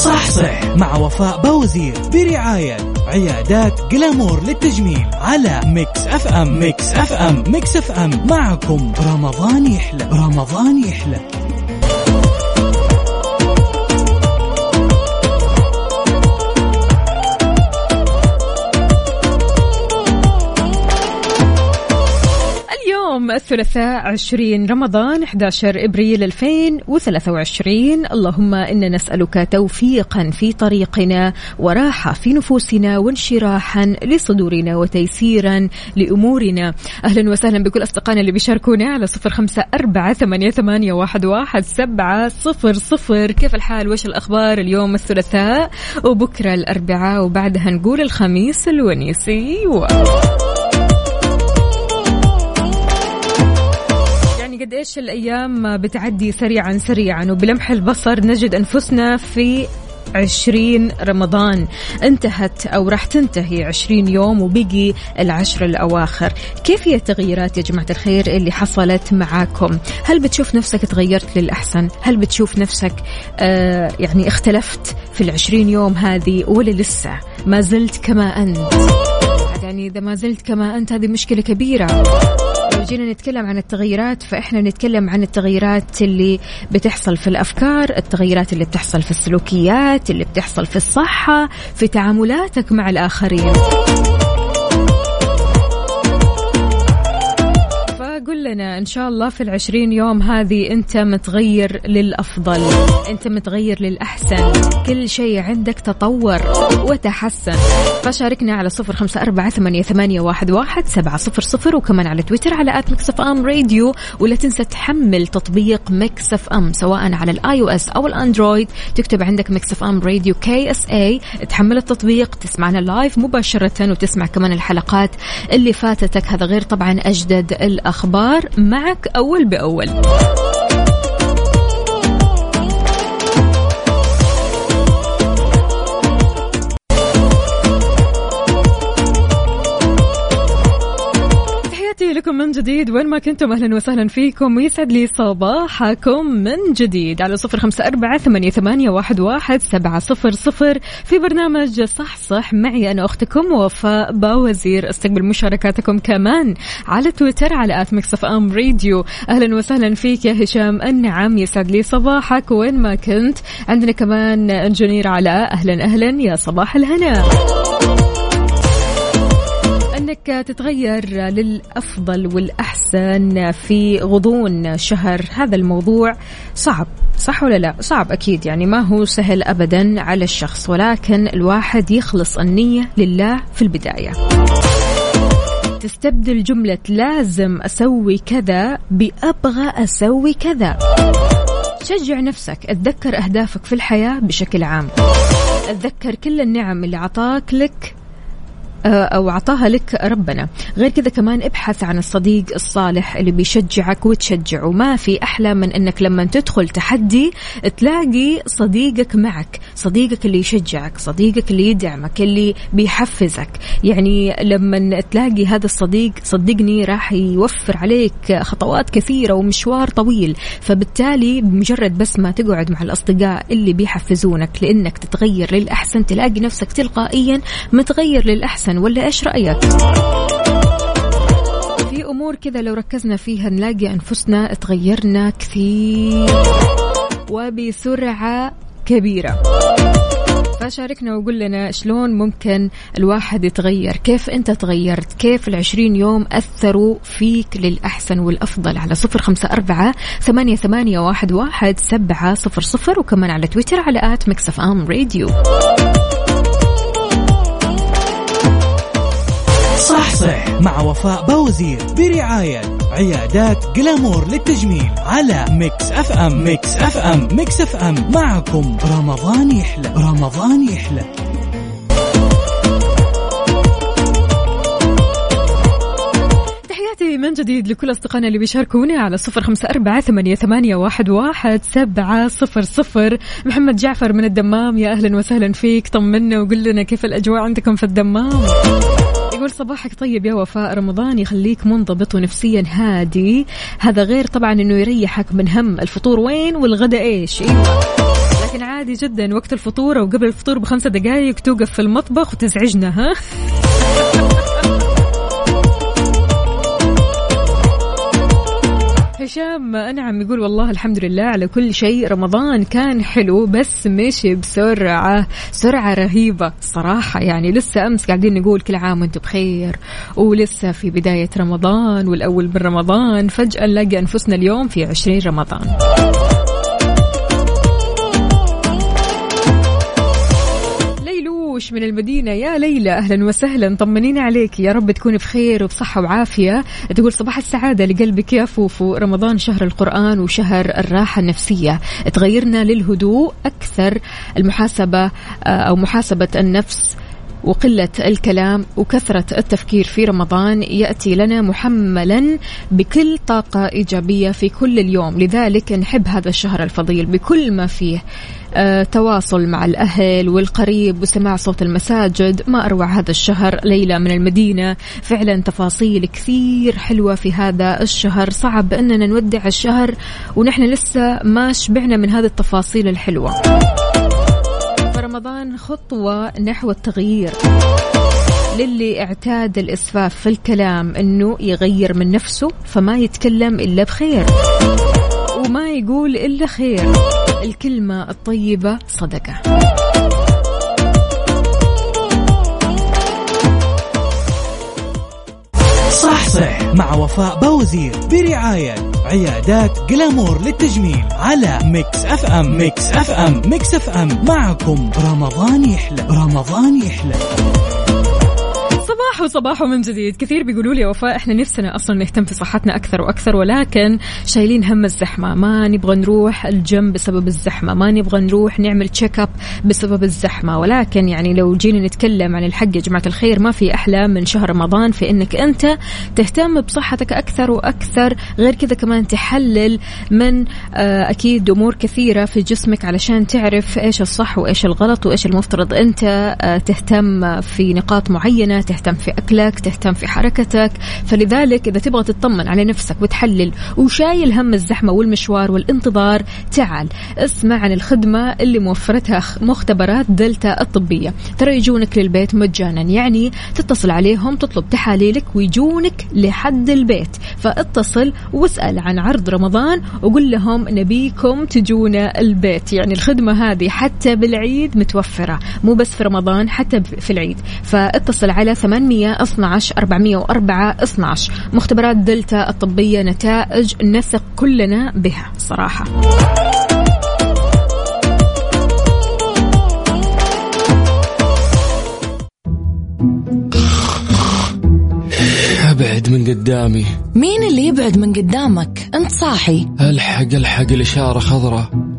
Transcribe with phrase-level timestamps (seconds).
[0.00, 6.58] صح صح مع وفاء بوزير برعاية عيادات Glamour للتجميل على Mix FM.
[6.58, 7.44] Mix FM.
[7.48, 8.26] Mix FM.
[8.30, 10.08] معكم رمضان يحلى.
[10.12, 11.20] رمضان يحلى.
[23.34, 32.98] الثلاثاء 20 رمضان 11 إبريل 2023 اللهم إنا نسألك توفيقا في طريقنا وراحة في نفوسنا
[32.98, 36.74] وانشراحا لصدورنا وتيسيرا لأمورنا.
[37.04, 42.28] أهلا وسهلا بكل أصدقائنا اللي بيشاركونا على صفر خمسة أربعة ثمانية, ثمانية واحد, واحد سبعة
[42.28, 43.30] صفر صفر.
[43.32, 45.70] كيف الحال؟ وش الأخبار اليوم الثلاثاء؟
[46.04, 49.86] وبكرة الأربعاء وبعدها نقول الخميس الونيسي و...
[54.60, 59.66] قد إيش الأيام بتعدي سريعا سريعا وبلمح البصر نجد أنفسنا في
[60.14, 61.68] عشرين رمضان.
[62.02, 66.32] انتهت أو راح تنتهي عشرين يوم وبقي العشر الأواخر.
[66.64, 72.16] كيف هي التغييرات يا جماعة الخير اللي حصلت معاكم؟ هل بتشوف نفسك تغيرت للأحسن؟ هل
[72.16, 72.94] بتشوف نفسك
[73.38, 78.58] آه يعني اختلفت في العشرين يوم هذه ولا لسه؟ ما زلت كما أنت.
[79.62, 82.02] يعني إذا ما زلت كما أنت هذه مشكلة كبيرة.
[82.80, 86.40] لو جينا نتكلم عن التغيرات فإحنا نتكلم عن التغيرات اللي
[86.72, 92.90] بتحصل في الأفكار التغيرات اللي بتحصل في السلوكيات اللي بتحصل في الصحة في تعاملاتك مع
[92.90, 93.52] الآخرين.
[98.50, 102.60] قل لنا إن شاء الله في العشرين يوم هذه أنت متغير للأفضل.
[103.08, 104.52] أنت متغير للأحسن.
[104.86, 106.40] كل شيء عندك تطور
[106.84, 107.52] وتحسن.
[108.02, 109.50] فشاركنا على صفر خمسة أربعة
[109.82, 113.94] ثمانية, واحد, واحد سبعة صفر صفر وكمان على تويتر على آت مكسف أم راديو.
[114.20, 118.68] ولا تنسى تحمل تطبيق Mix FM سواء على ال iOS أو ال Android.
[118.94, 125.10] تكتب عندك Mix FM Radio KSA تحمل التطبيق تسمعنا live مباشرة وتسمع كمان الحلقات
[125.52, 126.26] اللي فاتتك.
[126.26, 128.39] هذا غير طبعا أجدد الأخبار.
[128.40, 129.86] الأخبار معك أول بأول.
[142.12, 142.90] لكم من جديد.
[142.90, 144.56] وين ما كنتم أهلا وسهلا فيكم.
[144.56, 147.22] ويسعد لي صباحكم من جديد.
[147.22, 150.78] على صفر خمسة أربعة ثمانية, ثمانية واحد, واحد سبعة صفر صفر.
[151.04, 154.90] في برنامج صح صح معي أنا أختكم وفاء باوزير.
[154.90, 156.54] استقبل مشاركاتكم كمان
[156.86, 159.04] على تويتر على at Mix FM Radio.
[159.28, 161.38] أهلا وسهلا فيك يا هشام النعم.
[161.38, 162.50] يسعد لي صباحك.
[162.50, 163.38] وين ما كنت
[163.68, 165.52] عندنا كمان engineer علاء.
[165.52, 167.24] أهلا أهلا يا صباح الهنا.
[170.00, 176.12] أنك تتغير للأفضل والأحسن في غضون شهر هذا الموضوع
[176.54, 176.86] صعب
[177.18, 182.38] صح ولا لا؟ صعب أكيد يعني ما هو سهل ابدا على الشخص ولكن الواحد يخلص
[182.38, 184.12] النية لله في البداية.
[185.80, 190.78] تستبدل جملة لازم أسوي كذا بأبغى أسوي كذا.
[191.82, 194.88] شجع نفسك أتذكر أهدافك في الحياة بشكل عام.
[195.68, 197.99] أتذكر كل النعم اللي عطاك لك
[198.86, 200.48] آه، أو أعطاها لك ربنا.
[200.76, 204.70] غير كذا كمان ابحث عن الصديق الصالح اللي بيشجعك وتشجعه.
[204.70, 207.30] ما في أحلى من أنك لما تدخل تحدي
[207.76, 213.48] تلاقي صديقك معك صديقك اللي يشجعك صديقك اللي يدعمك اللي بيحفزك.
[213.84, 220.36] يعني لما تلاقي هذا الصديق صدقني راح يوفر عليك خطوات كثيرة ومشوار طويل.
[220.60, 227.40] فبالتالي بمجرد بس ما تقعد مع الأصدقاء اللي بيحفزونك لأنك تتغير للأحسن تلاقي نفسك تلقائيا
[227.72, 228.69] متغير للأحسن.
[228.70, 229.60] أحسن ولا إيش رأيك؟
[231.90, 236.26] في أمور كذا لو ركزنا فيها نلاقي أنفسنا تغيرنا كثير
[237.30, 238.52] وبسرعة
[238.86, 239.42] كبيرة.
[240.60, 247.56] فشاركنا وقول لنا شلون ممكن الواحد يتغير؟ كيف أنت تغيرت؟ كيف العشرين يوم أثروا فيك
[247.56, 253.46] للأحسن والأفضل؟ على صفر خمسة أربعة ثمانية, ثمانية واحد, واحد سبعة صفر صفر وكمان على
[253.46, 255.28] تويتر على at Mix FM Radio.
[260.20, 262.60] صح مع وفاء بوزير برعاية
[262.92, 266.44] عيادات Glamour للتجميل على Mix FM.
[266.44, 267.28] Mix FM.
[267.32, 268.10] Mix FM.
[268.14, 268.76] معكم.
[268.98, 269.92] رمضان يحلى.
[269.96, 271.02] رمضان يحلى.
[277.18, 282.28] من جديد لكل أصدقائنا اللي بيشاركوني على صفر خمسة أربعة ثمانية, ثمانية واحد, واحد سبعة
[282.28, 283.18] صفر صفر.
[283.46, 285.88] محمد جعفر من الدمام يا أهلا وسهلا فيك.
[285.88, 288.30] طمنا وقول لنا كيف الأجواء عندكم في الدمام؟
[289.50, 290.74] يقول صباحك طيب يا وفاء.
[290.74, 293.46] رمضان يخليك منضبط ونفسيا هادي.
[293.78, 296.20] هذا غير طبعا إنه يريحك من هم الفطور.
[296.20, 297.80] وين والغداء إيش؟ إيوه.
[298.44, 303.14] لكن عادي جدا وقت الفطور أو قبل الفطور بخمسة دقائق توقف في المطبخ وتزعجنا ها؟
[309.30, 312.08] هشام أنعم يقول والله الحمد لله على كل شيء.
[312.08, 317.20] رمضان كان حلو بس مشي بسرعة سرعة رهيبة صراحة.
[317.20, 319.76] يعني لسه أمس قاعدين نقول كل عام وأنتم بخير
[320.16, 323.28] ولسه في بداية رمضان والأول من رمضان.
[323.28, 325.66] فجأة نلاقي أنفسنا اليوم في عشرين رمضان.
[331.60, 334.60] وش من المدينة؟ يا ليلى أهلا وسهلا طمنينا عليك.
[334.60, 336.64] يا رب تكوني بخير وبصحة وعافية.
[336.96, 338.94] تقول صباح السعادة لقلبك يا فوفو.
[338.94, 341.80] رمضان شهر القرآن وشهر الراحة النفسية.
[342.12, 343.98] تغيرنا للهدوء أكثر.
[344.36, 345.10] المحاسبة آه،
[345.46, 346.96] أو محاسبة النفس
[347.44, 352.38] وقلة الكلام وكثرة التفكير في رمضان يأتي لنا محملا
[352.70, 355.18] بكل طاقة إيجابية في كل اليوم.
[355.18, 358.02] لذلك نحب هذا الشهر الفضيل بكل ما فيه.
[358.92, 362.42] تواصل مع الأهل والقريب وسماع صوت المساجد.
[362.46, 364.76] ما أروع هذا الشهر ليلى من المدينة.
[365.02, 368.30] فعلا تفاصيل كثير حلوة في هذا الشهر.
[368.30, 369.94] صعب أننا نودع الشهر
[370.36, 373.34] ونحن لسه ما شبعنا من هذه التفاصيل الحلوة.
[374.96, 377.30] رمضان خطوة نحو التغيير.
[378.58, 384.24] للي اعتاد الإسفاف في الكلام أنه يغير من نفسه فما يتكلم إلا بخير.
[385.36, 386.92] وما يقول إلا خير.
[387.42, 389.40] الكلمة الطيبة صدقة.
[395.90, 402.58] صح صح مع وفاء بوزير برعاية عيادات Glamour للتجميل على Mix FM.
[402.58, 403.42] Mix FM.
[403.46, 404.24] Mix FM.
[404.28, 406.02] معكم رمضان يحلى.
[406.10, 407.14] رمضان يحلى.
[409.00, 410.16] صباح وصباح من جديد.
[410.16, 414.84] كثير بيقولوا لي وفاء إحنا نفسنا أصلا نهتم في صحتنا أكثر وأكثر ولكن شايلين هم
[414.84, 415.34] الزحمة.
[415.34, 417.74] ما نبغى نروح الجيم بسبب الزحمة.
[417.74, 419.28] ما نبغى نروح نعمل check up
[419.64, 420.58] بسبب الزحمة.
[420.58, 424.50] ولكن يعني لو جينا نتكلم عن الحق يا جماعة الخير ما في أحلى من شهر
[424.50, 425.78] رمضان في إنك أنت
[426.16, 428.14] تهتم بصحتك أكثر وأكثر.
[428.38, 429.78] غير كذا كمان تحلل
[430.10, 430.44] من
[430.74, 436.04] آه، أكيد أمور كثيرة في جسمك علشان تعرف إيش الصح وإيش الغلط وإيش المفترض أنت
[436.40, 440.72] آه، تهتم في نقاط معينة تهتم في أكلك تهتم في حركتك.
[441.06, 446.22] فلذلك إذا تبغى تطمن على نفسك وتحلل وشايل هم الزحمة والمشوار والانتظار
[446.52, 446.88] تعال
[447.18, 451.14] اسمع عن الخدمة اللي موفرتها مختبرات دلتا الطبية.
[451.38, 457.16] ترى يجونك للبيت مجانا يعني تتصل عليهم تطلب تحاليلك ويجونك لحد البيت.
[457.36, 462.72] فاتصل واسأل عن عرض رمضان وقول لهم نبيكم تجونا البيت.
[462.72, 467.38] يعني الخدمة هذه حتى بالعيد متوفرة مو بس في رمضان حتى في العيد.
[467.62, 475.84] فاتصل على 800 12 404 12 مختبرات دلتا الطبية نتائج نثق كلنا بها صراحة.
[485.70, 486.86] أبعد من قدامي.
[487.14, 489.68] مين اللي يبعد من قدامك؟ أنت صاحي.
[489.80, 491.89] ألحق ألحق الإشارة خضراء.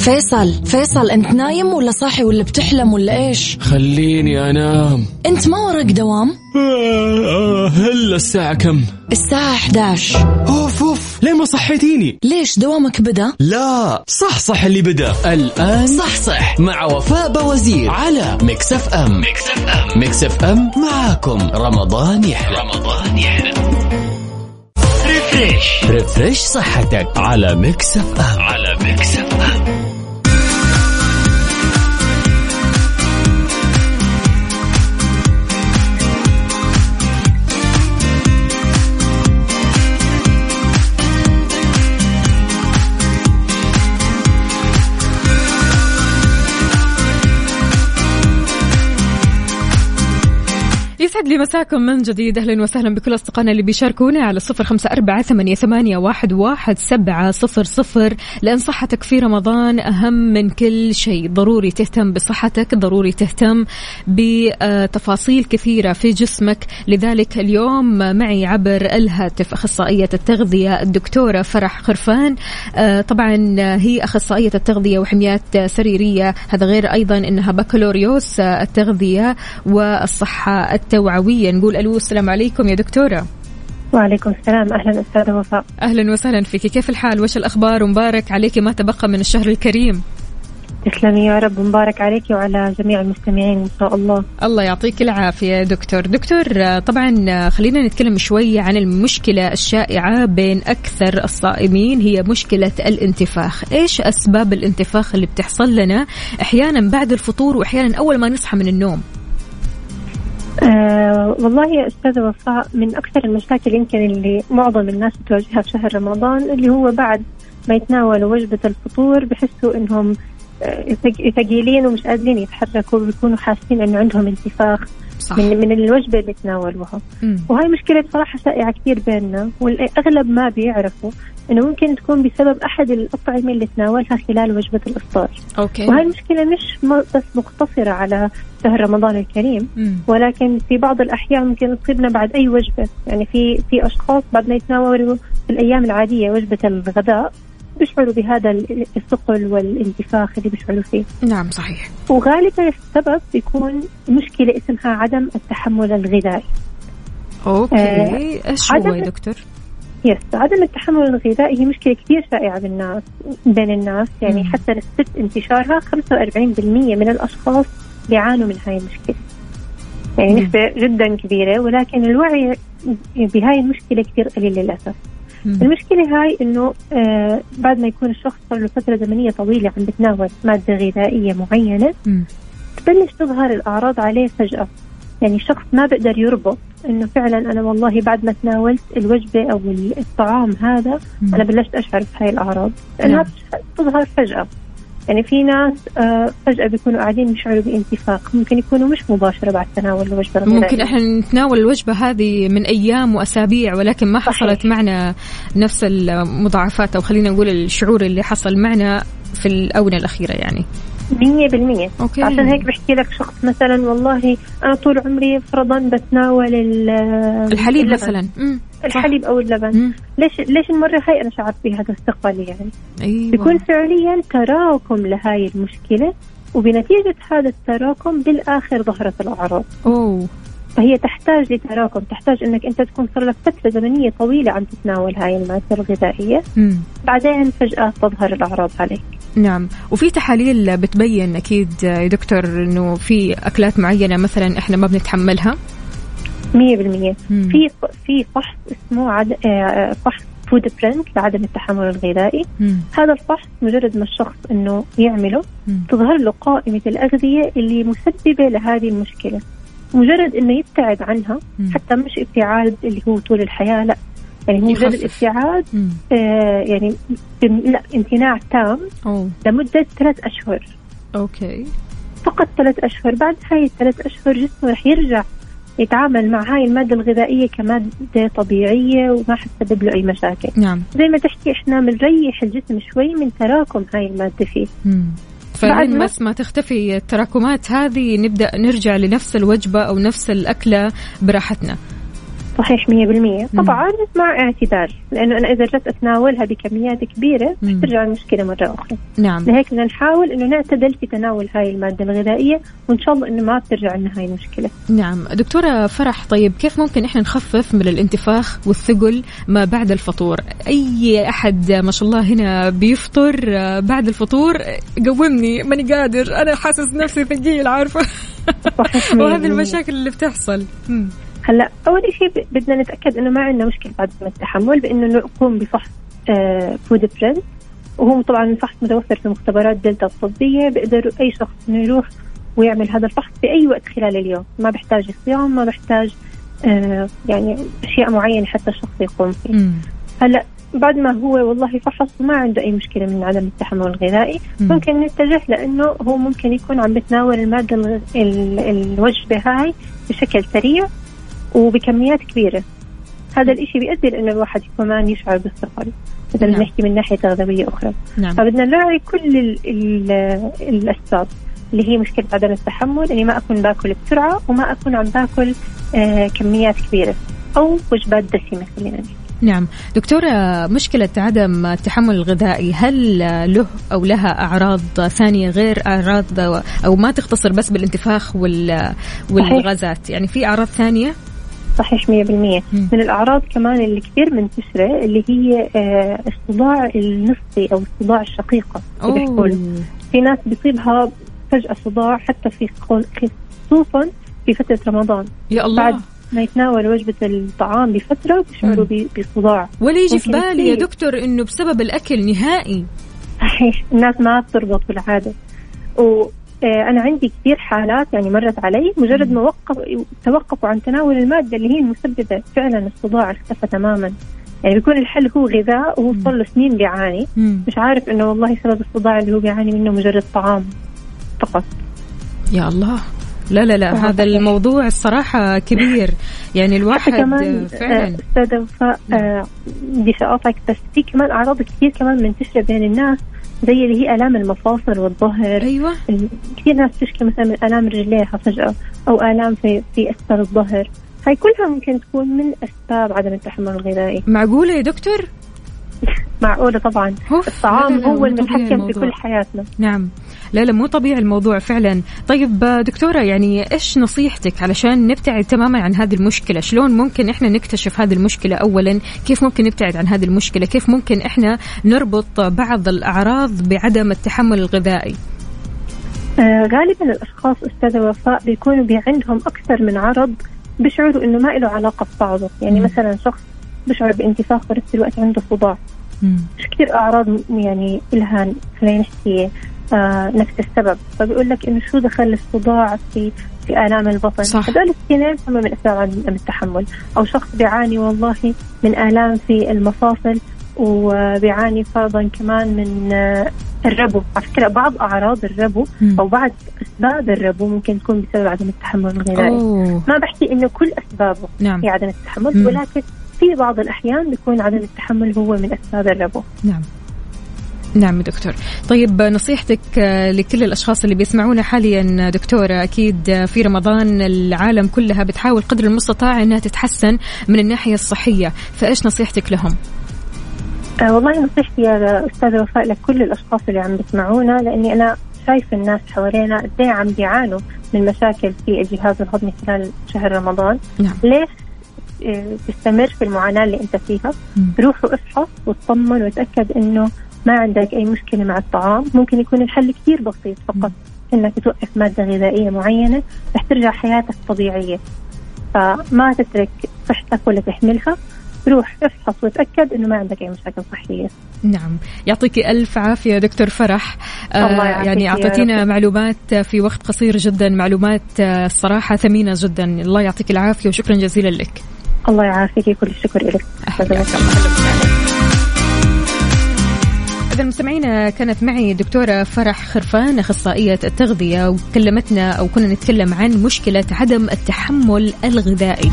[0.00, 5.06] فيصل فيصل أنت نايم ولا صاحي ولا بتحلم ولا إيش؟ خليني أنام.
[5.26, 6.36] أنت ما وراك دوام؟
[7.76, 8.80] هلا الساعة كم؟
[9.12, 11.18] الساعة 11 أوف أوف.
[11.22, 12.18] ليه ما صحيتيني.
[12.24, 14.04] ليش دوامك بدأ؟ لا.
[14.08, 15.12] صح صح اللي بدأ.
[15.32, 16.60] الآن صح صح.
[16.60, 21.38] مع وفاء بوزير على Mix FM Mix FM Mix FM معاكم.
[21.54, 22.56] رمضان يحلى.
[22.58, 23.50] رمضان يحلى.
[25.06, 29.59] ريفريش ريفريش صحتك على ميكس اف ام على ميكس اف ام
[51.20, 52.38] يسعد لي مساكم من جديد.
[52.38, 57.30] أهلا وسهلا بكل أصدقائنا اللي بيشاركونا على صفر خمسة أربعة ثمانية, ثمانية واحد, واحد سبعة
[57.30, 58.14] صفر صفر.
[58.42, 61.28] لأن صحتك في رمضان أهم من كل شيء.
[61.28, 63.64] ضروري تهتم بصحتك ضروري تهتم
[64.06, 66.66] بتفاصيل كثيرة في جسمك.
[66.88, 72.36] لذلك اليوم معي عبر الهاتف أخصائية التغذية الدكتورة فرح خرفان.
[72.76, 76.34] آه، طبعا هي أخصائية التغذية وحميات سريرية.
[76.48, 79.36] هذا غير أيضا أنها بكالوريوس التغذية
[79.66, 80.74] والصحة
[81.10, 83.26] التوعوية نقول ألو السلام عليكم يا دكتورة.
[83.92, 84.72] وعليكم السلام.
[84.72, 85.64] أهلا استاذه وفاء.
[85.82, 86.66] أهلا وسهلا فيك.
[86.66, 90.02] كيف الحال؟ وش الأخبار؟ ومبارك عليك ما تبقى من الشهر الكريم.
[90.86, 94.24] تسلمي يا رب مبارك عليك وعلى جميع المستمعين إن شاء الله.
[94.42, 96.00] الله يعطيك العافية دكتور.
[96.00, 103.72] دكتور طبعا خلينا نتكلم شوي عن المشكلة الشائعة بين أكثر الصائمين هي مشكلة الانتفاخ.
[103.72, 106.06] إيش أسباب الانتفاخ اللي بتحصل لنا؟
[106.40, 109.02] أحيانا بعد الفطور واحيانا أول ما نصحى من النوم.
[110.62, 115.94] آه والله يا أستاذة وفاء من أكثر المشاكل يمكن اللي معظم الناس تواجهها في شهر
[115.94, 117.22] رمضان اللي هو بعد
[117.68, 120.16] ما يتناولوا وجبة الفطور بحسوا إنهم
[120.62, 120.96] آه،
[121.36, 124.80] ثقيلين ومش قادرين يتحركوا بيكونوا حاسين إنه عندهم انتفاخ
[125.18, 125.38] صح.
[125.38, 127.00] من من الوجبة اللي تناولوها
[127.48, 131.10] وهي مشكلة بصراحه شائعة كثير بيننا والأغلب ما بيعرفوا
[131.50, 135.30] إنه ممكن تكون بسبب أحد الأطعمة اللي تناولها خلال وجبة الإفطار.
[135.58, 135.86] أوكي.
[135.86, 136.78] وهي المشكلة مش
[137.14, 138.30] بس مقتصرة على
[138.64, 139.96] شهر رمضان الكريم مم.
[140.06, 142.88] ولكن في بعض الأحيان ممكن تصيبنا بعد أي وجبة.
[143.06, 145.16] يعني في في أشخاص بعد ما يتناولوا
[145.46, 147.32] في الأيام العادية وجبة الغداء
[147.78, 148.50] بيشعروا بهذا
[148.96, 151.04] الثقل والانتفاخ اللي بيشعروا فيه.
[151.22, 151.90] نعم صحيح.
[152.08, 156.44] وغالبا السبب بيكون مشكلة اسمها عدم التحمل الغذائي.
[157.46, 157.76] okay.
[157.76, 159.34] آه إيش هو يا دكتور؟
[160.04, 163.02] yes عدم التحمل الغذائي هي مشكلة كثير شائعة بالناس
[163.46, 164.48] بين الناس يعني مم.
[164.52, 165.92] حتى نسبة انتشارها 45%
[166.64, 167.66] من الأشخاص
[168.08, 169.16] بيعانوا من هاي المشكلة
[170.18, 172.56] يعني نسبة جدا كبيرة ولكن الوعي
[173.16, 174.94] بهاي المشكلة كثير قليل للأسف
[175.44, 175.58] مم.
[175.62, 180.28] المشكلة هاي إنه آه بعد ما يكون الشخص صار له فترة زمنية طويلة عم بتناول
[180.44, 182.24] مادة غذائية معينة مم.
[182.86, 184.68] تبلش تظهر الأعراض عليه فجأة
[185.22, 189.60] يعني الشخص ما بقدر يربط إنه فعلا أنا والله بعد ما تناولت الوجبة أو
[189.98, 191.34] الطعام هذا مم.
[191.34, 192.70] أنا بلشت أشعر بهاي الأعراض.
[192.98, 193.24] لانها
[193.76, 194.46] تظهر فجأة.
[195.08, 200.06] يعني في ناس آه، فجأة بيكونوا قاعدين يشعروا بانتفاخ ممكن يكونوا مش مباشرة بعد تناول
[200.06, 204.64] الوجبة ممكن إحنا نتناول الوجبة هذه من أيام وأسابيع ولكن ما حصلت صحيح.
[204.64, 205.14] معنا
[205.56, 209.02] نفس المضاعفات أو خلينا نقول الشعور اللي حصل معنا
[209.34, 210.64] في الآونة الأخيرة يعني.
[211.12, 212.22] مية بالمية أوكي.
[212.22, 216.54] عشان هيك بحكي لك شخص مثلا والله أنا طول عمري فرضا بتناول
[217.52, 217.92] الحليب اللبن.
[217.92, 218.60] مثلا مم.
[218.84, 219.92] الحليب أو اللبن مم.
[220.18, 222.70] ليش ليش المرة هاي أنا شعرت بهذا الثقل يعني
[223.02, 223.30] أيوة.
[223.30, 226.12] بيكون فعليا تراكم لهاي المشكلة
[226.54, 230.26] وبنتيجة هذا التراكم بالآخر ظهرت الأعراض أوه
[230.76, 235.36] فهي تحتاج لتراكم تحتاج إنك أنت تكون صار لك فترة زمنية طويلة عم تتناول هاي
[235.36, 236.76] الماده الغذائية مم.
[237.04, 239.02] بعدين فجأة تظهر الأعراض عليك
[239.36, 239.68] نعم.
[239.90, 245.56] وفي تحاليل بتبين أكيد يا دكتور إنه في أكلات معينة مثلا إحنا ما بنتحملها؟
[246.54, 246.56] 100%
[247.28, 247.68] في
[248.06, 249.36] في فحص اسمه عد...
[249.46, 252.44] آه، فحص food print لعدم التحمل الغذائي.
[252.60, 252.76] مم.
[252.92, 255.80] هذا الفحص مجرد ما الشخص إنه يعمله مم.
[255.88, 259.40] تظهر له قائمة الأغذية اللي مسببة لهذه المشكلة.
[259.94, 261.70] مجرد إنه يبتعد عنها مم.
[261.74, 263.96] حتى مش ابتعاد اللي هو طول الحياة لا.
[264.52, 265.64] يعني مجرد الابتعاد
[266.12, 266.94] آه يعني
[267.42, 269.30] لا امتناع تام أوه.
[269.46, 270.66] لمدة ثلاث أشهر.
[271.14, 271.66] okay.
[272.24, 275.22] فقط ثلاث أشهر بعد هاي الثلاث أشهر جسمه رح يرجع
[275.78, 280.48] يتعامل مع هاي المادة الغذائية كمادة طبيعية وما حتسبب له أي مشاكل.
[280.56, 280.82] نعم.
[280.94, 284.66] زي ما تحكي إحنا بنريح الجسم شوي من تراكم هاي المادة فيه.
[284.84, 285.04] مم.
[285.54, 290.92] فلين بس ما تختفي التراكمات هذه نبدأ نرجع لنفس الوجبة أو نفس الأكلة
[291.22, 291.76] براحتنا.
[292.58, 298.74] صحيح 100% طبعا مع اعتدال لأنه أنا إذا جيت أتناولها بكميات كبيرة ترجع المشكلة مرة
[298.74, 298.98] أخرى.
[299.18, 299.44] نعم.
[299.44, 303.58] لهيك بدنا نحاول إنه نعتدل في تناول هاي المادة الغذائية وإن شاء الله إنه ما
[303.58, 304.70] بترجع لنا هاي المشكلة.
[304.88, 305.24] نعم.
[305.32, 311.72] دكتورة فرح طيب كيف ممكن إحنا نخفف من الانتفاخ والثقل ما بعد الفطور؟ أي أحد
[311.72, 313.40] ما شاء الله هنا بيفطر
[313.80, 314.54] بعد الفطور؟
[315.06, 316.42] قومني ماني قادر.
[316.42, 318.00] أنا حاسس نفسي ثقيل عارفة؟
[319.18, 320.64] وهذه المشاكل اللي بتحصل.
[321.42, 325.90] هلا أول شيء بدنا نتأكد إنه ما عندنا مشكلة بعدم التحمل بإنه نقوم بفحص
[326.88, 327.38] food آه، print
[327.98, 332.08] وهو طبعا الفحص متوفر في مختبرات دلتا الطبية بيقدر أي شخص إنه يروح
[332.56, 334.44] ويعمل هذا الفحص في اي وقت خلال اليوم.
[334.58, 336.14] ما بيحتاج صيام ما بيحتاج
[336.64, 339.70] آه يعني أشياء معينة حتى الشخص يقوم فيه
[340.22, 340.44] هلا
[340.74, 344.68] بعد ما هو والله فحص وما عنده أي مشكلة من عدم التحمل الغذائي مم.
[344.68, 349.74] ممكن نتجه لإنه هو ممكن يكون عم بتناول المادة الوجبة هاي
[350.10, 350.86] بشكل سريع
[351.54, 352.62] وبكميات كبيرة
[353.36, 355.92] هذا الإشي بيؤدي لأنه الواحد كمان يشعر بالثقل
[356.34, 356.62] إذا نعم.
[356.62, 358.34] نحكي من ناحية تغذوية أخرى نعم.
[358.34, 360.10] فبدنا نراعي كل ال ال
[360.60, 361.26] الأسباب
[361.72, 365.54] اللي هي مشكلة عدم التحمل إني ما أكون باكل بسرعة وما أكون عم باكل
[365.94, 367.14] آه كميات كبيرة
[367.56, 369.66] أو وجبات دسمة خلينا نحكي نعم
[369.96, 373.18] دكتورة مشكلة عدم التحمل الغذائي هل
[373.54, 376.40] له أو لها أعراض ثانية غير أعراض
[376.84, 378.36] أو ما تختصر بس بالانتفاخ
[379.30, 381.12] والغازات يعني في أعراض ثانية؟
[381.80, 382.62] صحيح 100% مم.
[382.92, 389.48] من الأعراض كمان اللي كثير منتشرة اللي هي آه، الصداع النصفي أو الصداع الشقيقة بيحكوا
[390.12, 391.10] في ناس بيصيبها
[391.52, 392.68] فجأة صداع حتى في
[393.70, 394.10] خصوصا
[394.46, 395.24] في فترة رمضان.
[395.50, 395.82] يا الله.
[395.82, 396.00] بعد
[396.32, 398.86] ما يتناولوا وجبة الطعام بفترة بيشعروا
[399.18, 399.68] بصداع.
[399.80, 400.74] ولا يجي في بالي يا.
[400.74, 402.84] دكتور إنه بسبب الأكل نهائي.
[403.40, 403.84] صحيح.
[403.92, 405.32] الناس ما بتربط بالعادة.
[406.62, 409.78] وأنا عندي كثير حالات يعني مرت علي مجرد ما وقف
[410.24, 414.12] توقفوا عن تناول المادة اللي هي المسببة فعلا الصداع اختفى تماما.
[414.64, 417.26] يعني بيكون الحل هو غذاء وهو صار له سنين بيعاني.
[417.36, 420.64] مش عارف إنه والله سبب الصداع اللي هو بيعاني منه مجرد طعام
[421.40, 421.64] فقط.
[422.52, 423.00] يا الله.
[423.50, 424.24] لا لا لا آه، هذا.
[424.24, 426.10] الموضوع الصراحة كبير.
[426.54, 429.46] يعني الواحد كمان فعلا آه، أستاذة وفاء آه،
[429.82, 433.18] بدي اقاطعك بس في كمان أعراض كثير كمان منتشرة بين الناس.
[433.66, 435.62] زي اللي هي آلام المفاصل والظهر.
[435.62, 435.92] أيوه.
[436.56, 438.74] كثير ناس تشكي مثلا من آلام رجليها فجأة
[439.08, 440.90] أو آلام في في أسفل الظهر.
[441.26, 444.22] هاي كلها ممكن تكون من أسباب عدم التحمل الغذائي.
[444.36, 445.24] معقولة يا دكتور؟
[446.42, 447.14] معقولة طبعا.
[447.48, 449.00] الطعام هو المتحكم في.
[449.00, 449.64] كل حياتنا.
[449.78, 450.08] نعم.
[450.52, 452.02] لا لا مو طبيعي الموضوع فعلا.
[452.28, 458.00] طيب دكتورة يعني إيش نصيحتك علشان نبتعد تماما عن هذه المشكلة؟ شلون ممكن إحنا نكتشف
[458.00, 463.68] هذه المشكلة اولا؟ كيف ممكن نبتعد عن هذه المشكلة؟ كيف ممكن إحنا نربط بعض الأعراض
[463.68, 465.14] بعدم التحمل الغذائي؟
[466.38, 470.34] آه غالبا الأشخاص أستاذة وفاء بيكونوا بي عندهم أكثر من عرض
[470.78, 472.50] بيشعروا إنه ما له علاقة ببعضه.
[472.62, 472.84] يعني مم.
[472.84, 473.40] مثلا شخص
[473.86, 475.78] بيشعر بانتفاخ في نفس الوقت عنده صداع.
[476.22, 479.50] مش كثير أعراض يعني لها خلينا نحكي
[480.34, 483.32] نفس السبب فبيقول لك إنه شو دخل الصداع في
[483.66, 484.68] في آلام البطن صح.
[484.68, 488.54] هذول الاثنين هم من اسباب عدم التحمل أو شخص بيعاني والله
[488.84, 490.40] من آلام في المفاصل
[490.76, 493.50] وبيعاني فرضا كمان من آه
[493.86, 495.84] الربو على فكرة بعض أعراض الربو.
[496.18, 496.50] أو بعض
[496.82, 500.02] أسباب الربو ممكن تكون بسبب عدم التحمل الغذائي أوه.
[500.08, 502.66] ما بحكي إنه كل أسبابه نعم هي عدم التحمل مم.
[502.66, 503.02] ولكن
[503.40, 506.82] في بعض الأحيان بيكون عدم التحمل هو من أسباب الربو نعم
[507.94, 508.54] نعم دكتور.
[508.88, 515.22] طيب نصيحتك آه، لكل الأشخاص اللي بيسمعونا حاليا دكتورة أكيد آه، في رمضان العالم كلها
[515.22, 517.18] بتحاول قدر المستطاع أنها تتحسن
[517.48, 518.52] من الناحية الصحية.
[518.72, 519.76] فإيش نصيحتك لهم؟
[521.02, 525.16] آه والله نصيحتي يا أستاذة وفاء لكل الأشخاص اللي عم بيسمعونا لأني أنا
[525.46, 527.60] شايفة الناس حوالينا قد إيه عم بيعانوا
[527.94, 530.78] من مشاكل في الجهاز الهضمي خلال شهر رمضان.
[530.98, 531.14] نعم.
[531.24, 531.48] ليش؟
[532.68, 534.32] تستمر في المعاناة اللي أنت فيها.
[534.56, 534.72] مم.
[534.80, 537.10] روحوا افحص واطمن وتأكد إنه
[537.46, 540.92] ما عندك أي مشكلة مع الطعام ممكن يكون الحل كثير بسيط فقط
[541.34, 543.22] إنك توقف مادة غذائية معينة
[543.56, 544.98] رح ترجع حياتك طبيعية.
[545.74, 546.68] فما تترك
[547.08, 548.16] صحتك ولا تحملها
[548.68, 551.28] روح افحص وتأكد إنه ما عندك أي مشاكل صحية.
[551.62, 551.96] نعم.
[552.26, 554.16] يعطيك ألف عافية دكتور فرح.
[554.54, 555.88] الله آه يعافيك يعني رب.
[555.88, 559.84] معلومات في وقت قصير جدا معلومات آه، الصراحة ثمينة جدا.
[559.84, 561.82] الله يعطيك العافية وشكرا جزيلا لك.
[562.28, 563.64] الله يعافيك كل الشكر لك
[564.00, 565.39] الله.
[567.60, 574.04] إذا مستمعينا كانت معي دكتورة فرح خرفان أخصائية التغذية وكلمتنا أو كنا نتكلم عن مشكلة
[574.10, 576.10] عدم التحمل الغذائي.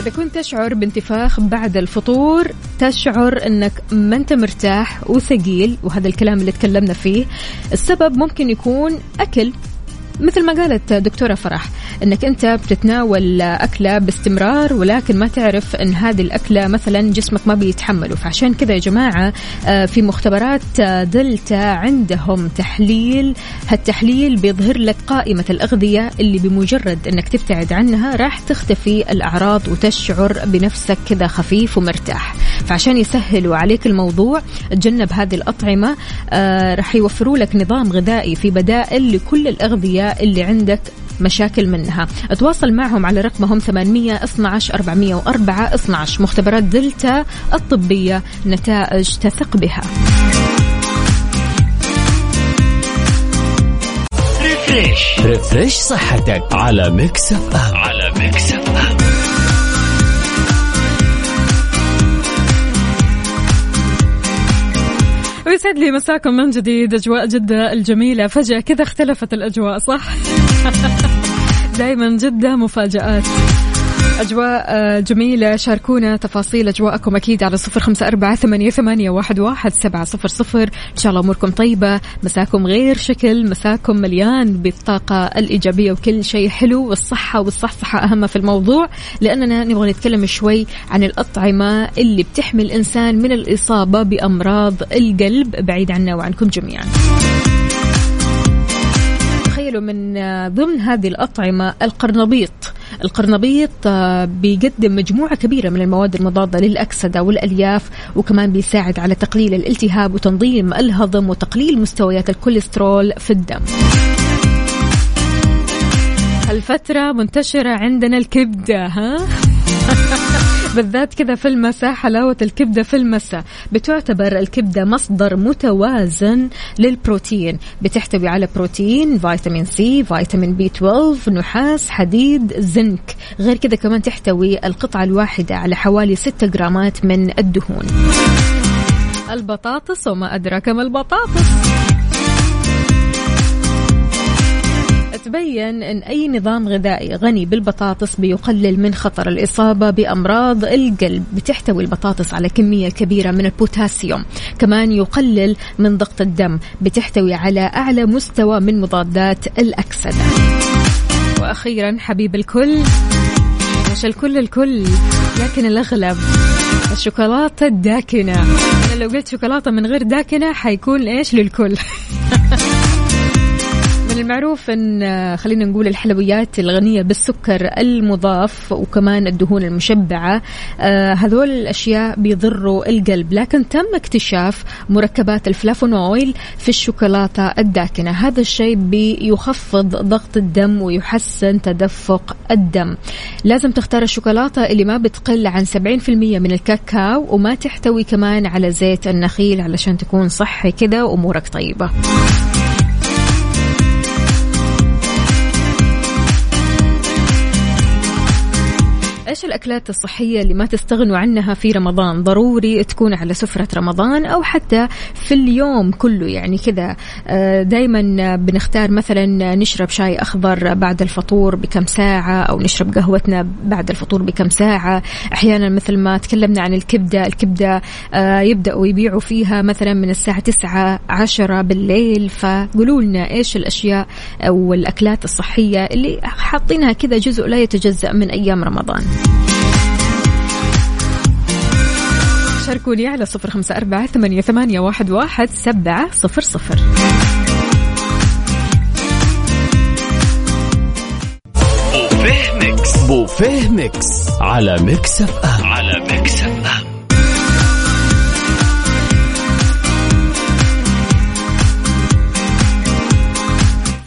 [0.00, 6.52] إذا كنت تشعر بانتفاخ بعد الفطور تشعر أنك ما أنت مرتاح وثقيل وهذا الكلام اللي
[6.52, 7.26] تكلمنا فيه.
[7.72, 9.52] السبب ممكن يكون أكل.
[10.20, 11.68] مثل ما قالت دكتورة فرح
[12.02, 18.16] إنك أنت بتتناول أكلة باستمرار ولكن ما تعرف إن هذه الأكلة مثلا جسمك ما بيتحمله
[18.16, 19.32] فعشان كذا يا جماعة
[19.66, 23.34] آه، في مختبرات آه، دلتا عندهم تحليل.
[23.68, 30.98] هالتحليل بيظهر لك قائمة الأغذية اللي بمجرد إنك تبتعد عنها راح تختفي الأعراض وتشعر بنفسك
[31.08, 32.34] كذا خفيف ومرتاح.
[32.66, 35.96] فعشان يسهلوا عليك الموضوع تجنب هذه الأطعمة
[36.30, 39.48] آه، راح يوفروا لك نظام غذائي في بدائل لكل
[40.12, 40.80] اللي عندك
[41.20, 42.08] مشاكل منها.
[42.38, 49.82] تواصل معهم على رقمهم 800 12 404 12 مختبرات دلتا الطبية نتائج تثق بها.
[54.42, 59.03] refresh refresh صحتك على Mix FM على Mix F
[65.54, 70.08] ويسعد لي مساكم من جديد أجواء جدة الجميلة فجأة كذا اختلفت الأجواء صح؟
[71.78, 73.24] دائما جدة مفاجآت
[74.20, 75.56] أجواء آه، جميلة.
[75.56, 80.62] شاركونا تفاصيل أجواءكم أكيد على صفر خمسة أربعة ثمانية, واحد, سبعة صفر صفر.
[80.62, 86.88] إن شاء الله أموركم طيبة مساكم غير شكل مساكم مليان بالطاقة الإيجابية وكل شيء حلو
[86.88, 88.88] والصحة والصحصحة أهم في الموضوع.
[89.20, 95.66] لأننا نبغى نتكلم شوي عن الأطعمة اللي بتحمي الإنسان من الإصابة بأمراض القلب.
[95.66, 96.84] بعيد عنا وعنكم جميعا.
[99.44, 100.14] تخيلوا من
[100.54, 102.74] ضمن هذه الأطعمة القرنبيط.
[103.04, 110.14] القرنبيط آه، بيقدم مجموعة كبيرة من المواد المضادة للأكسدة والألياف وكمان بيساعد على تقليل الالتهاب
[110.14, 113.60] وتنظيم الهضم وتقليل مستويات الكوليسترول في الدم.
[116.48, 119.16] هالفترة منتشرة عندنا الكبدة ها؟
[120.74, 123.44] بالذات كذا في المساء حلاوة الكبدة في المساء.
[123.72, 127.58] بتعتبر الكبدة مصدر متوازن للبروتين.
[127.82, 133.16] بتحتوي على بروتين فيتامين C فيتامين B 12 نحاس حديد زنك.
[133.40, 137.86] غير كذا كمان تحتوي القطعة الواحدة على حوالي 6 جرامات من الدهون.
[139.30, 141.83] البطاطس وما أدراك ما البطاطس.
[145.24, 151.24] تبين أن أي نظام غذائي غني بالبطاطس بيقلل من خطر الإصابة بأمراض القلب.
[151.32, 154.24] بتحتوي البطاطس على كمية كبيرة من البوتاسيوم.
[154.58, 156.58] كمان يقلل من ضغط الدم.
[156.80, 160.24] بتحتوي على أعلى مستوى من مضادات الأكسدة.
[161.40, 162.78] وأخيرا حبيب الكل
[163.92, 164.84] مش الكل الكل
[165.40, 166.16] لكن الأغلب
[166.92, 168.42] الشوكولاتة الداكنة.
[168.42, 171.74] أنا لو قلت شوكولاتة من غير داكنة حيكون إيش للكل؟
[174.14, 180.42] من المعروف إن خلينا نقول الحلويات الغنية بالسكر المضاف وكمان الدهون المشبعة
[180.80, 183.32] آه، هذول الأشياء بيضروا القلب.
[183.32, 188.10] لكن تم اكتشاف مركبات الفلافونويل في الشوكولاتة الداكنة.
[188.10, 192.96] هذا الشيء بيخفض ضغط الدم ويحسن تدفق الدم.
[193.44, 199.06] لازم تختار الشوكولاتة اللي ما بتقل عن 70% من الكاكاو وما تحتوي كمان على زيت
[199.06, 201.90] النخيل علشان تكون صحي كذا وأمورك طيبة.
[209.34, 214.42] إيش الأكلات الصحية اللي ما تستغنوا عنها في رمضان؟ ضروري تكون على سفرة رمضان أو
[214.42, 216.26] حتى في اليوم كله.
[216.26, 222.94] يعني كذا آه، دائما بنختار مثلا نشرب شاي أخضر بعد الفطور بكم ساعة أو نشرب
[222.94, 225.02] قهوتنا بعد الفطور بكم ساعة.
[225.32, 227.82] أحيانا مثل ما تكلمنا عن الكبدة الكبدة
[228.14, 232.28] آه، يبدأوا يبيعوا فيها مثلا من الساعة 9 10 بالليل.
[232.28, 234.06] فقولوا لنا إيش الأشياء
[234.40, 239.33] أو الأكلات الصحية اللي حاطينها كذا جزء لا يتجزأ من أيام رمضان.
[242.74, 246.78] شاركوني على صفر خمسة أربعة ثمانية, ثمانية واحد, واحد سبعة صفر صفر.
[251.94, 252.96] بوفيه Mix.
[253.06, 254.30] بوفيه Mix.
[254.40, 255.64] على Mix FM.
[255.64, 256.83] على Mix FM.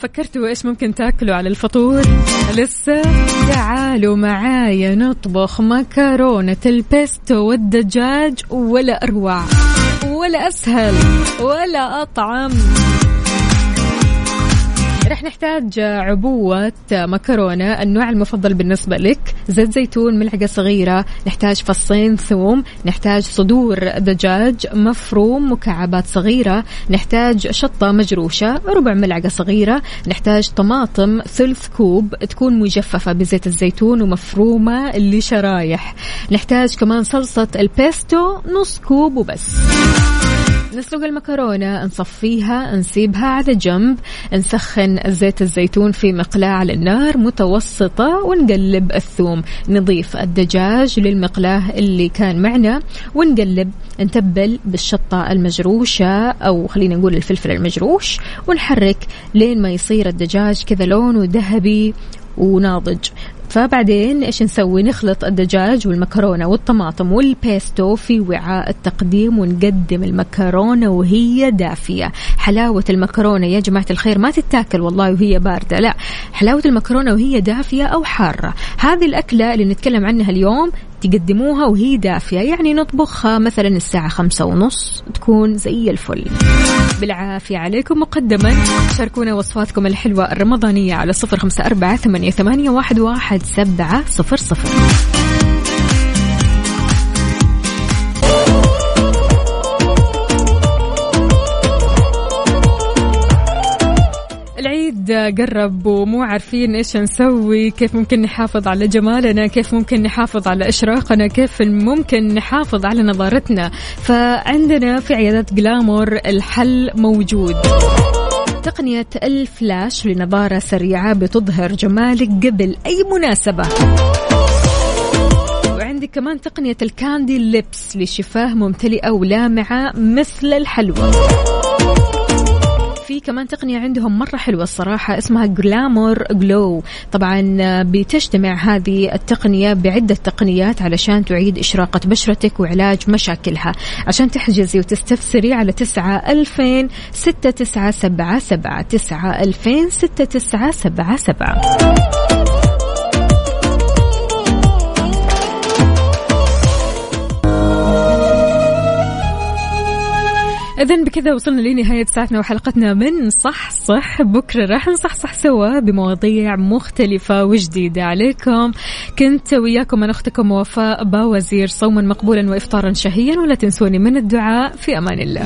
[0.07, 2.01] فكرتوا إيش ممكن تاكلوا على الفطور؟
[2.55, 3.01] لسه
[3.53, 9.41] تعالوا معايا نطبخ مكرونة البيستو والدجاج ولا أروع
[10.05, 10.93] ولا أسهل
[11.41, 12.51] ولا أطعم.
[15.07, 19.19] رح نحتاج عبوة مكرونة النوع المفضل بالنسبة لك.
[19.47, 27.91] زيت زيتون ملعقة صغيرة نحتاج فصين ثوم نحتاج صدور دجاج مفروم مكعبات صغيرة نحتاج شطة
[27.91, 35.95] مجروشة ربع ملعقة صغيرة نحتاج طماطم ثلث كوب تكون مجففة بزيت الزيتون ومفرومة لشرايح.
[36.31, 39.55] نحتاج كمان صلصة البيستو نص كوب وبس.
[40.77, 43.99] نسلق المكرونة نصفيها نسيبها على جنب
[44.33, 49.43] نسخن زيت الزيتون في مقلاة على النار متوسطة ونقلب الثوم.
[49.69, 52.81] نضيف الدجاج للمقلاة اللي كان معنا
[53.15, 60.85] ونقلب نتبل بالشطة المجروشة أو خلينا نقول الفلفل المجروش ونحرك لين ما يصير الدجاج كذا
[60.85, 61.93] لونه ذهبي
[62.37, 63.07] وناضج.
[63.49, 72.11] فبعدين إيش نسوي؟ نخلط الدجاج والمكرونة والطماطم والبيستو في وعاء التقديم ونقدم المكرونة وهي دافية.
[72.37, 75.93] حلاوة المكرونة يا جماعة الخير ما تتاكل والله وهي باردة لا.
[76.33, 78.53] حلاوة المكرونة وهي دافية أو حارة.
[78.77, 82.39] هذه الأكلة اللي نتكلم عنها اليوم تقدموها وهي دافية.
[82.39, 86.25] يعني نطبخها مثلا الساعة خمسة ونص تكون زي الفل.
[87.01, 88.55] بالعافية عليكم مقدما.
[88.97, 95.16] شاركونا وصفاتكم الحلوة الرمضانية على صفر خمسة أربعة ثمانية, واحد سبعة صفر صفر.
[105.09, 110.69] العيد قرب ومو عارفين إيش نسوي كيف ممكن نحافظ على جمالنا كيف ممكن نحافظ على
[110.69, 113.71] إشراقنا كيف ممكن نحافظ على نظارتنا.
[113.97, 117.55] فعندنا في عيادات جلامور الحل موجود.
[118.63, 123.67] تقنية الفلاش لنظارة سريعة بتظهر جمالك قبل أي مناسبة.
[125.69, 131.11] وعندك كمان تقنية الكاندي ليبس لشفاه ممتلئة ولامعة مثل الحلوى.
[133.07, 140.15] في كمان تقنية عندهم مرة حلوة الصراحة اسمها جلامور جلو طبعا بتجتمع هذه التقنية بعدة
[140.15, 143.71] تقنيات علشان تعيد إشراقة بشرتك وعلاج مشاكلها.
[144.07, 151.15] عشان تحجزي وتستفسري على تسعة ألفين ستة تسعة سبعة سبعة تسعة ألفين ستة تسعة سبعة
[151.15, 151.61] سبعة.
[160.79, 164.21] إذا بكذا وصلنا لنهاية ساعتنا وحلقتنا من صح صح.
[164.21, 168.71] بكرة راح نصحصح سوا بمواضيع مختلفة وجديدة عليكم.
[169.19, 174.75] كنت وياكم أنا أختكم وفاء باوزير صوما مقبولا وإفطارا شهيا ولا تنسوني من الدعاء.
[174.75, 175.45] في أمان الله.